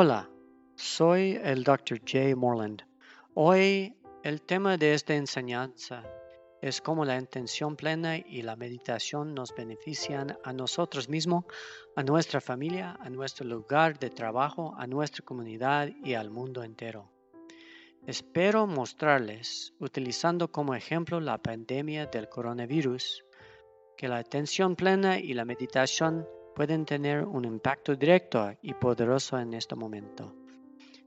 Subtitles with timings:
[0.00, 0.30] Hola,
[0.76, 2.00] soy el Dr.
[2.06, 2.84] Jay Morland.
[3.34, 6.04] Hoy el tema de esta enseñanza
[6.62, 11.46] es cómo la intención plena y la meditación nos benefician a nosotros mismos,
[11.96, 17.10] a nuestra familia, a nuestro lugar de trabajo, a nuestra comunidad y al mundo entero.
[18.06, 23.24] Espero mostrarles, utilizando como ejemplo la pandemia del coronavirus,
[23.96, 26.24] que la atención plena y la meditación
[26.58, 30.34] pueden tener un impacto directo y poderoso en este momento.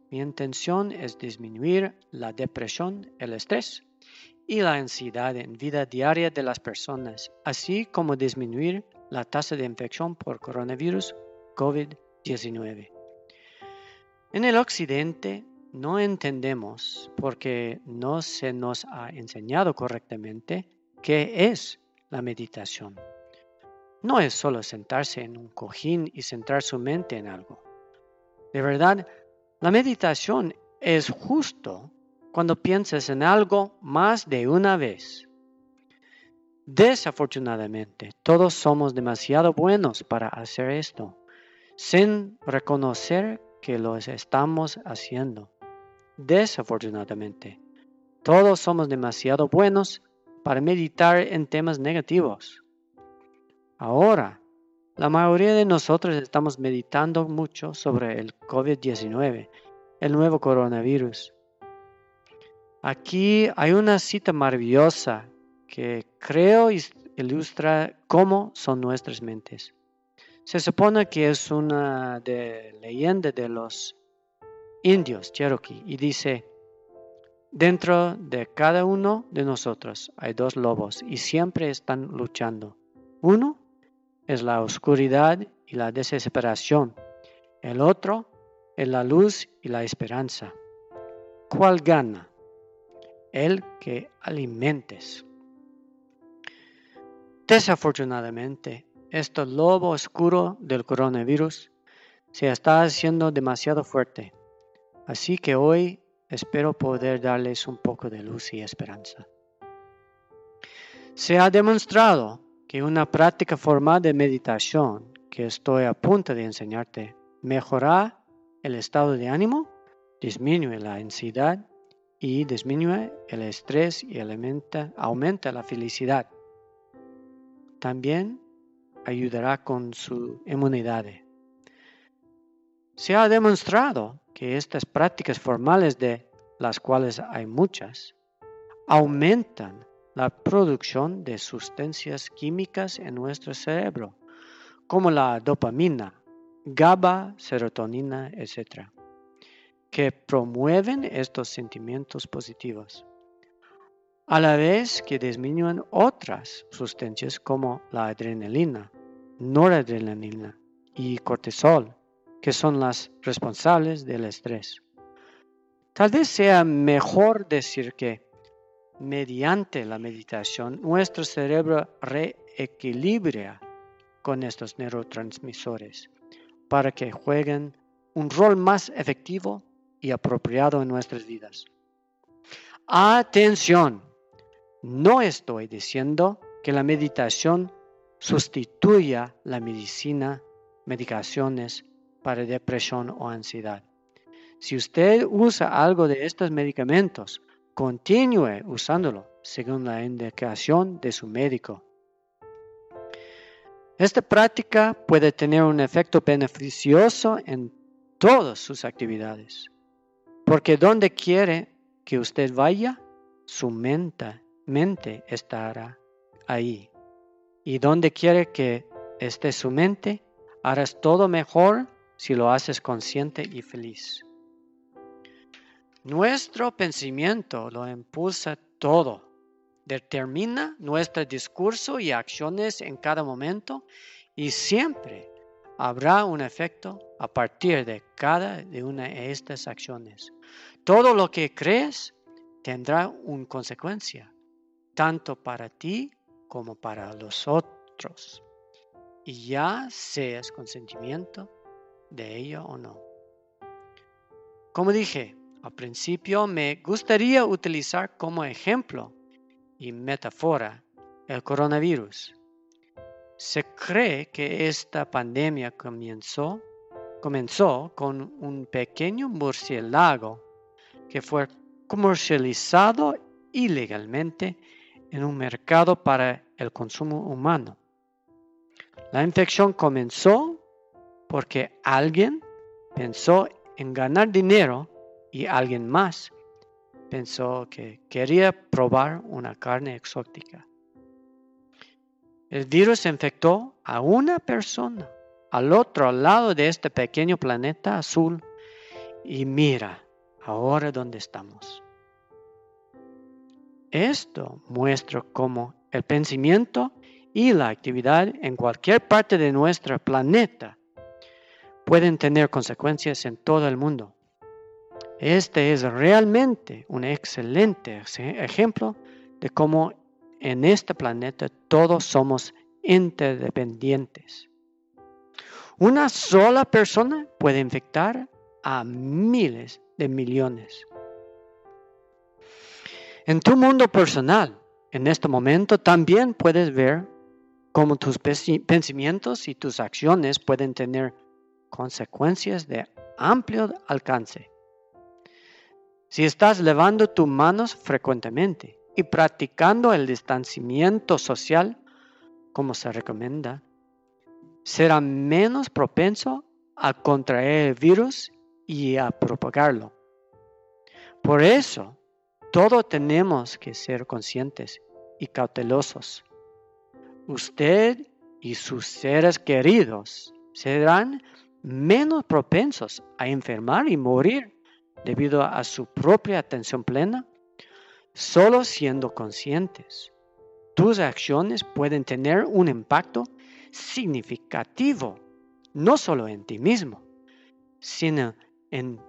[0.10, 3.84] Mi intención es disminuir la depresión, el estrés
[4.48, 9.66] y la ansiedad en vida diaria de las personas, así como disminuir la tasa de
[9.66, 11.14] infección por coronavirus
[11.58, 12.90] COVID-19.
[14.32, 20.70] En el occidente no entendemos porque no se nos ha enseñado correctamente
[21.02, 22.96] qué es la meditación
[24.04, 27.64] no es solo sentarse en un cojín y centrar su mente en algo.
[28.54, 29.08] De verdad,
[29.60, 31.92] la meditación es justo
[32.32, 35.28] cuando piensas en algo más de una vez.
[36.66, 41.18] Desafortunadamente, todos somos demasiado buenos para hacer esto,
[41.76, 45.52] sin reconocer que lo estamos haciendo.
[46.18, 47.60] Desafortunadamente,
[48.24, 50.02] todos somos demasiado buenos
[50.44, 52.64] para meditar en temas negativos.
[53.82, 54.40] Ahora,
[54.96, 59.50] la mayoría de nosotros estamos meditando mucho sobre el COVID-19,
[60.00, 61.34] el nuevo coronavirus.
[62.84, 65.26] Aquí hay una cita maravillosa
[65.68, 69.74] que creo ilustra cómo son nuestras mentes.
[70.44, 73.96] Se supone que es una de leyenda de los
[74.84, 76.46] indios Cherokee y dice,
[77.52, 82.78] dentro de cada uno de nosotros hay dos lobos y siempre están luchando.
[83.24, 83.61] Uno
[84.28, 86.96] es la oscuridad y la desesperación.
[87.62, 88.30] El otro
[88.78, 90.54] es la luz y la esperanza.
[91.50, 92.30] ¿Cuál gana?
[93.32, 95.26] El que alimentes.
[97.48, 101.72] Desafortunadamente, este lobo oscuro del coronavirus
[102.32, 104.34] se está haciendo demasiado fuerte.
[105.06, 109.28] Así que hoy espero poder darles un poco de luz y esperanza.
[111.14, 112.40] Se ha demostrado
[112.72, 118.24] que una práctica formal de meditación que estoy a punto de enseñarte mejora
[118.64, 119.70] el estado de ánimo,
[120.22, 121.68] disminuye la ansiedad
[122.18, 124.22] y disminuye el estrés y
[124.96, 126.30] aumenta, la felicidad.
[127.80, 128.40] También
[129.06, 131.08] ayudará con su inmunidad.
[132.96, 136.26] Se ha demostrado que estas prácticas formales, de
[136.58, 138.16] las cuales hay muchas,
[138.88, 144.14] aumentan la producción de sustancias químicas en nuestro cerebro,
[144.88, 146.14] como la dopamina,
[146.66, 148.90] GABA, serotonina, etc.,
[149.90, 153.06] que promueven estos sentimientos positivos,
[154.28, 158.92] a la vez que disminuyen otras sustancias como la adrenalina,
[159.40, 160.58] noradrenalina
[160.96, 161.96] y cortisol,
[162.42, 164.82] que son las responsables del estrés.
[165.94, 168.22] Tal vez sea mejor decir que
[169.02, 173.60] mediante la meditación, nuestro cerebro reequilibra
[174.22, 176.10] con estos neurotransmisores
[176.70, 177.76] para que jueguen
[178.14, 179.64] un rol más efectivo
[180.00, 181.66] y apropiado en nuestras vidas.
[182.88, 184.04] Atención,
[184.84, 187.72] no estoy diciendo que la meditación
[188.20, 190.42] sustituya la medicina,
[190.86, 191.86] medicaciones
[192.22, 193.84] para depresión o ansiedad.
[194.60, 197.42] Si usted usa algo de estos medicamentos
[197.74, 201.84] Continúe usándolo según la indicación de su médico.
[203.98, 207.72] Esta práctica puede tener un efecto beneficioso en
[208.18, 209.68] todas sus actividades,
[210.46, 211.70] porque donde quiere
[212.04, 213.00] que usted vaya,
[213.46, 215.98] su mente, mente estará
[216.48, 216.90] ahí.
[217.64, 218.86] Y donde quiere que
[219.20, 220.24] esté su mente,
[220.64, 224.26] harás todo mejor si lo haces consciente y feliz.
[226.04, 229.22] Nuestro pensamiento lo impulsa todo.
[229.86, 233.86] Determina nuestro discurso y acciones en cada momento
[234.36, 235.32] y siempre
[235.78, 240.34] habrá un efecto a partir de cada de una de estas acciones.
[240.84, 242.16] Todo lo que crees
[242.64, 244.34] tendrá una consecuencia,
[244.96, 246.12] tanto para ti
[246.48, 248.42] como para los otros.
[249.24, 251.48] Y ya seas consentimiento
[252.10, 253.00] de ello o no.
[254.74, 259.14] Como dije, al principio me gustaría utilizar como ejemplo
[259.78, 260.84] y metáfora
[261.28, 262.36] el coronavirus.
[263.38, 266.62] Se cree que esta pandemia comenzó
[267.22, 270.44] comenzó con un pequeño murciélago
[271.08, 271.48] que fue
[271.88, 273.16] comercializado
[273.54, 274.58] ilegalmente
[275.12, 277.78] en un mercado para el consumo humano.
[279.14, 280.58] La infección comenzó
[281.30, 282.42] porque alguien
[282.96, 283.48] pensó
[283.78, 284.90] en ganar dinero
[285.32, 286.32] y alguien más
[287.10, 290.66] pensó que quería probar una carne exótica.
[292.50, 295.10] El virus infectó a una persona
[295.52, 298.44] al otro lado de este pequeño planeta azul
[299.24, 300.04] y mira
[300.46, 301.84] ahora dónde estamos.
[303.92, 306.94] Esto muestra cómo el pensamiento
[307.34, 310.78] y la actividad en cualquier parte de nuestro planeta
[311.86, 314.16] pueden tener consecuencias en todo el mundo.
[315.20, 318.96] Este es realmente un excelente ejemplo
[319.40, 319.94] de cómo
[320.40, 322.54] en este planeta todos somos
[322.84, 324.50] interdependientes.
[325.78, 328.30] Una sola persona puede infectar
[328.64, 330.86] a miles de millones.
[333.26, 334.60] En tu mundo personal,
[334.92, 337.08] en este momento, también puedes ver
[337.72, 341.14] cómo tus pensamientos y tus acciones pueden tener
[341.70, 342.86] consecuencias de
[343.18, 344.51] amplio alcance.
[346.12, 351.78] Si estás levando tus manos frecuentemente y practicando el distanciamiento social
[352.52, 353.64] como se recomienda,
[354.66, 356.44] será menos propenso
[356.76, 358.30] a contraer el virus
[358.68, 359.94] y a propagarlo.
[361.24, 361.98] Por eso,
[362.52, 364.82] todos tenemos que ser conscientes
[365.18, 366.26] y cautelosos.
[367.28, 368.06] Usted
[368.42, 371.24] y sus seres queridos serán
[371.64, 374.61] menos propensos a enfermar y morir
[375.06, 377.26] debido a su propia atención plena,
[378.14, 380.12] solo siendo conscientes.
[380.76, 383.24] Tus acciones pueden tener un impacto
[383.72, 385.20] significativo,
[385.74, 387.02] no solo en ti mismo,
[387.80, 388.36] sino
[388.70, 389.00] en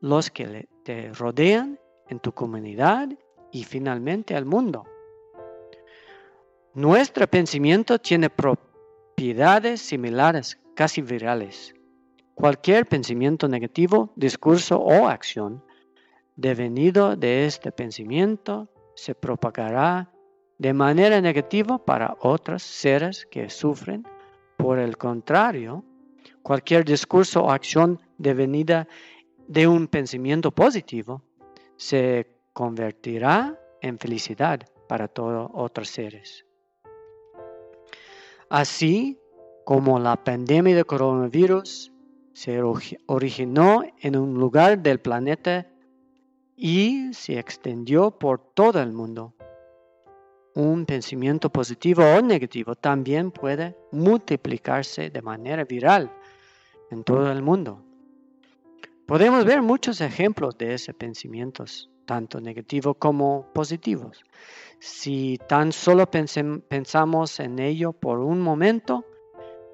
[0.00, 3.08] los que te rodean, en tu comunidad
[3.52, 4.84] y finalmente al mundo.
[6.74, 11.74] Nuestro pensamiento tiene propiedades similares, casi virales.
[12.34, 15.62] Cualquier pensamiento negativo, discurso o acción
[16.36, 20.10] devenido de este pensamiento se propagará
[20.58, 24.04] de manera negativa para otros seres que sufren.
[24.56, 25.84] Por el contrario,
[26.42, 28.88] cualquier discurso o acción devenida
[29.46, 31.22] de un pensamiento positivo
[31.76, 36.44] se convertirá en felicidad para todos otros seres.
[38.48, 39.20] Así
[39.64, 41.93] como la pandemia de coronavirus
[42.34, 42.60] se
[43.06, 45.68] originó en un lugar del planeta
[46.56, 49.34] y se extendió por todo el mundo.
[50.56, 56.12] Un pensamiento positivo o negativo también puede multiplicarse de manera viral
[56.90, 57.82] en todo el mundo.
[59.06, 64.24] Podemos ver muchos ejemplos de esos pensamientos, tanto negativos como positivos.
[64.80, 69.04] Si tan solo pensamos en ello por un momento,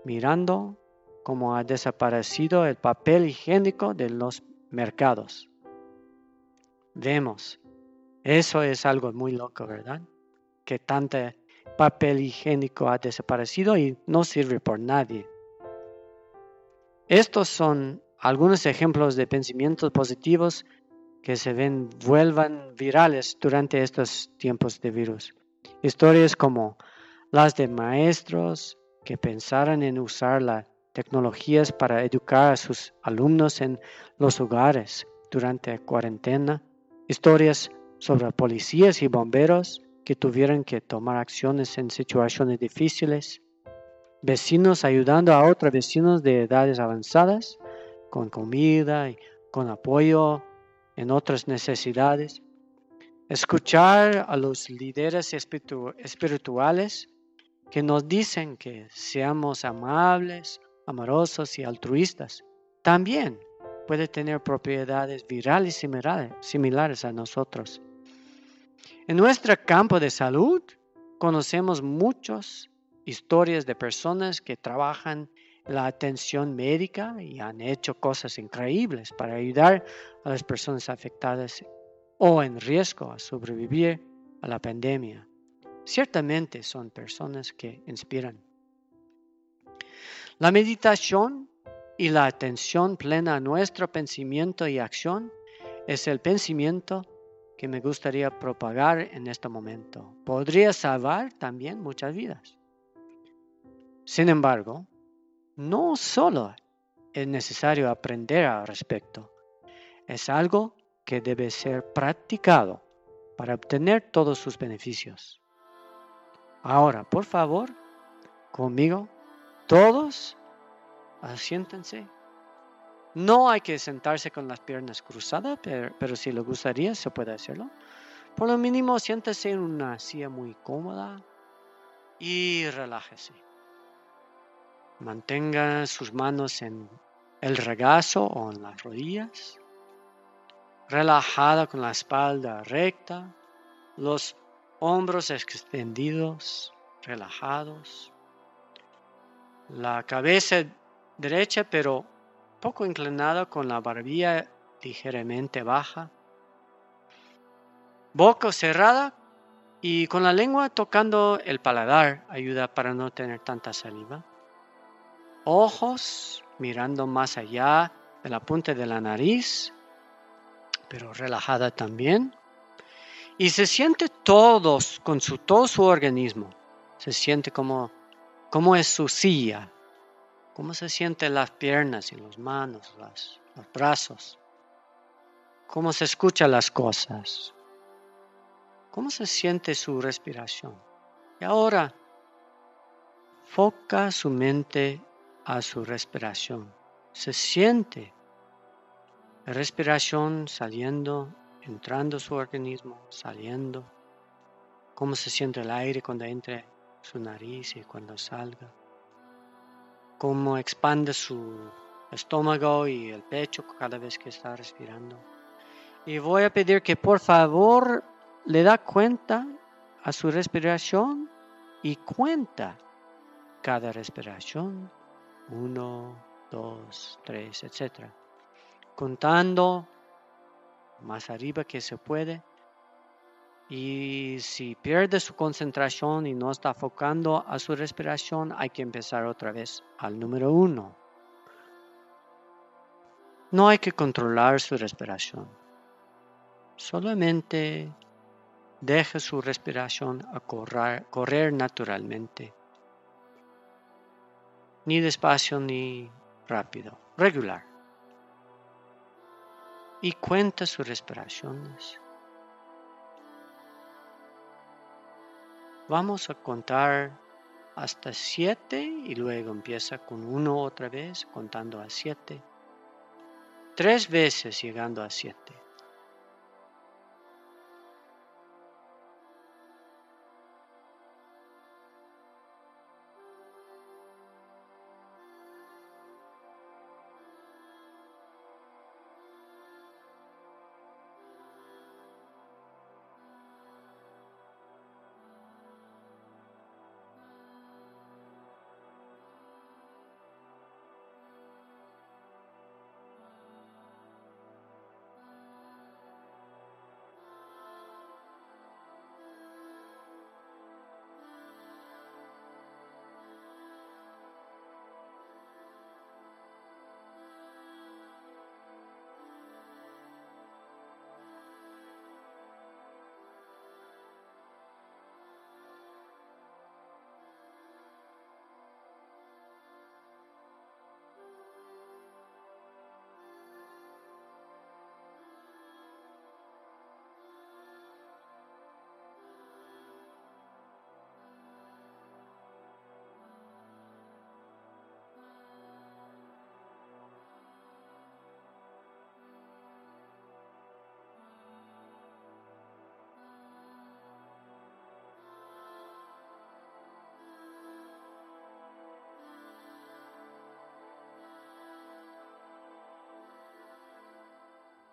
[0.04, 0.79] mirando
[1.22, 5.48] cómo ha desaparecido el papel higiénico de los mercados.
[6.94, 7.60] Vemos,
[8.24, 10.02] eso es algo muy loco, ¿verdad?
[10.64, 11.18] Que tanto
[11.76, 15.26] papel higiénico ha desaparecido y no sirve por nadie.
[17.08, 20.64] Estos son algunos ejemplos de pensamientos positivos
[21.22, 25.34] que se ven vuelvan virales durante estos tiempos de virus.
[25.82, 26.76] Historias como
[27.30, 33.78] las de maestros que pensaron en usar las tecnologías para educar a sus alumnos en
[34.18, 36.62] los hogares durante cuarentena.
[37.08, 43.42] Historias sobre policías y bomberos que tuvieron que tomar acciones en situaciones difíciles.
[44.22, 47.58] Vecinos ayudando a otros vecinos de edades avanzadas
[48.10, 49.16] con comida y
[49.52, 50.42] con apoyo
[50.96, 52.42] en otras necesidades.
[53.28, 57.08] Escuchar a los líderes espirituales
[57.70, 62.44] que nos dicen que seamos amables, amorosos y altruistas.
[62.82, 63.38] También
[63.86, 67.80] puede tener propiedades virales similares, a nosotros.
[69.08, 70.62] En nuestro campo de salud
[71.18, 72.70] conocemos muchas
[73.04, 75.28] historias de personas que trabajan
[75.66, 79.84] la atención médica y han hecho cosas increíbles para ayudar
[80.24, 81.64] a las personas afectadas
[82.18, 84.00] o en riesgo a sobrevivir
[84.42, 85.26] a la pandemia.
[85.84, 88.49] Ciertamente son personas que inspiran.
[90.38, 91.48] La meditación
[91.98, 95.32] y la atención plena a nuestro pensamiento y acción
[95.86, 97.04] es el pensamiento
[97.58, 100.14] que me gustaría propagar en este momento.
[100.24, 102.58] Podría salvar también muchas vidas.
[104.06, 104.86] Sin embargo,
[105.56, 106.54] no solo
[107.12, 109.30] es necesario aprender al respecto.
[110.06, 112.82] Es algo que debe ser practicado
[113.36, 115.40] para obtener todos sus beneficios.
[116.62, 117.68] Ahora, por favor,
[118.52, 119.08] conmigo,
[119.70, 120.36] todos
[121.22, 122.04] asiéntense.
[123.14, 127.70] No hay que sentarse con las piernas cruzadas, pero, si le gustaría, se puede hacerlo.
[128.34, 131.22] Por lo mínimo, siéntese en una silla muy cómoda
[132.18, 133.32] y relájese.
[134.98, 136.90] Mantenga sus manos en
[137.40, 139.60] el regazo o en las rodillas.
[140.88, 143.32] Relajada con la espalda recta,
[143.96, 144.36] los
[144.80, 148.09] hombros extendidos, relajados.
[149.74, 150.64] La cabeza
[151.16, 152.04] derecha pero
[152.60, 154.48] poco inclinada con la barbilla
[154.82, 156.10] ligeramente baja.
[158.12, 159.14] Boca cerrada
[159.80, 164.24] y con la lengua tocando el paladar ayuda para no tener tanta saliva.
[165.44, 169.72] Ojos mirando más allá de la punta de la nariz,
[170.88, 172.34] pero relajada también.
[173.38, 176.50] Y se siente todos, con su, todo su organismo.
[176.98, 177.90] Se siente como,
[178.50, 179.70] como es su silla,
[180.54, 184.38] cómo se sienten las piernas y las manos, los brazos,
[185.68, 187.54] cómo se escuchan las cosas,
[188.90, 190.74] cómo se siente su respiración.
[191.40, 191.94] Y ahora,
[193.44, 195.00] foca su mente
[195.44, 196.72] a su respiración.
[197.12, 198.12] Se siente
[199.46, 203.84] la respiración saliendo, entrando su organismo, saliendo.
[204.94, 206.66] Cómo se siente el aire cuando entre
[207.02, 208.72] su nariz y cuando salga.
[210.18, 211.70] Cómo expande su
[212.10, 215.16] estómago y el pecho cada vez que está respirando.
[216.06, 218.02] Y voy a pedir que por favor
[218.46, 219.46] le da cuenta
[220.02, 221.30] a su respiración
[221.82, 222.76] y cuenta
[223.62, 224.90] cada respiración
[225.50, 226.16] uno,
[226.50, 228.06] dos, tres, etc.
[228.94, 229.86] Contando
[231.00, 232.42] más arriba que se puede.
[233.70, 239.24] Y si pierde su concentración y no está enfocando a su respiración, hay que empezar
[239.24, 240.94] otra vez al número uno.
[243.52, 245.48] No hay que controlar su respiración.
[246.76, 247.90] Solamente
[248.80, 252.52] deje su respiración a correr, correr naturalmente
[254.90, 256.10] ni despacio ni
[256.48, 257.64] rápido, regular.
[260.02, 262.00] Y cuenta sus respiraciones.
[265.90, 267.18] Vamos a contar
[267.74, 272.40] hasta siete y luego empieza con uno otra vez contando a siete.
[273.74, 275.52] Tres veces llegando a siete.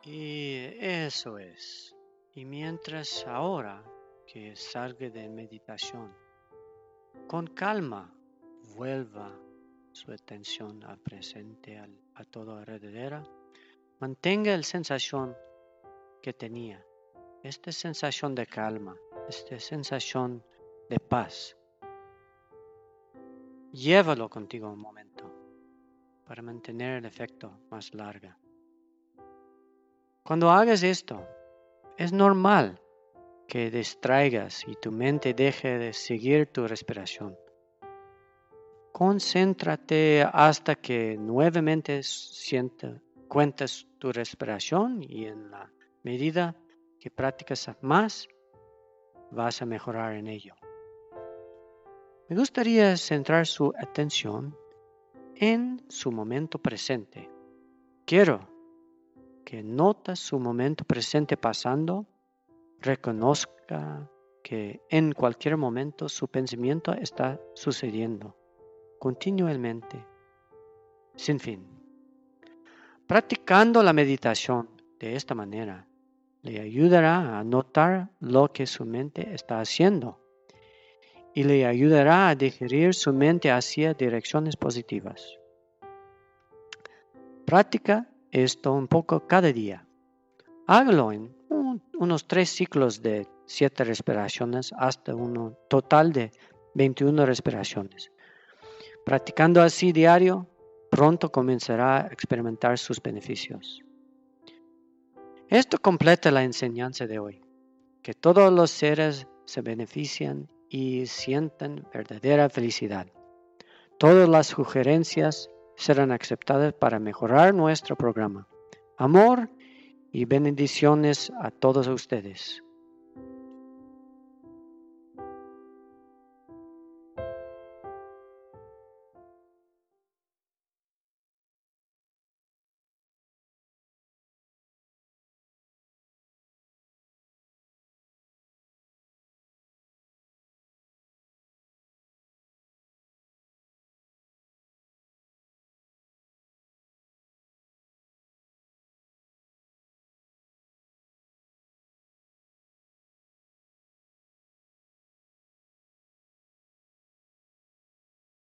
[0.10, 1.94] Y eso es.
[2.34, 3.84] Y mientras ahora
[4.26, 6.16] que salga de meditación,
[7.28, 8.16] con calma
[8.78, 9.38] vuelva
[9.92, 13.24] su atención al presente, a todo alrededor,
[14.00, 15.36] mantenga la sensación
[16.22, 16.82] que tenía,
[17.44, 18.96] esta sensación de calma,
[19.28, 20.42] esta sensación
[20.90, 21.58] de paz.
[23.74, 25.30] Llévalo contigo un momento
[26.26, 28.47] para mantener el efecto más largo.
[30.28, 31.26] Cuando hagas esto,
[31.98, 32.82] es normal
[33.48, 37.38] que distraigas y tu mente deje de seguir tu respiración.
[38.92, 45.72] Concéntrate hasta que nuevamente sienta, cuentes tu respiración y en la
[46.04, 46.58] medida
[47.00, 48.28] que practicas más,
[49.32, 50.56] vas a mejorar en ello.
[52.28, 54.58] Me gustaría centrar su atención
[55.36, 57.30] en su momento presente.
[58.06, 58.57] Quiero
[59.48, 62.06] que notas su momento presente pasando,
[62.82, 64.12] reconozca
[64.44, 68.36] que en cualquier momento su pensamiento está sucediendo
[69.00, 70.06] continuamente,
[71.16, 71.66] sin fin.
[73.08, 74.68] Practicando la meditación
[75.00, 75.88] de esta manera
[76.42, 80.20] le ayudará a notar lo que su mente está haciendo
[81.34, 85.40] y le ayudará a dirigir su mente hacia direcciones positivas.
[87.46, 89.88] Practica esto un poco cada día.
[90.68, 91.36] Hágalo en
[91.94, 96.32] unos tres ciclos de siete respiraciones hasta un total de
[96.76, 98.12] 21 respiraciones.
[99.06, 100.48] Practicando así diario,
[100.92, 103.82] pronto comenzará a experimentar sus beneficios.
[105.50, 107.42] Esto completa la enseñanza de hoy,
[108.02, 113.08] que todos los seres se benefician y sientan verdadera felicidad.
[113.98, 118.48] Todas las sugerencias serán aceptadas para mejorar nuestro programa.
[118.98, 119.50] Amor
[120.12, 122.64] y bendiciones a todos ustedes.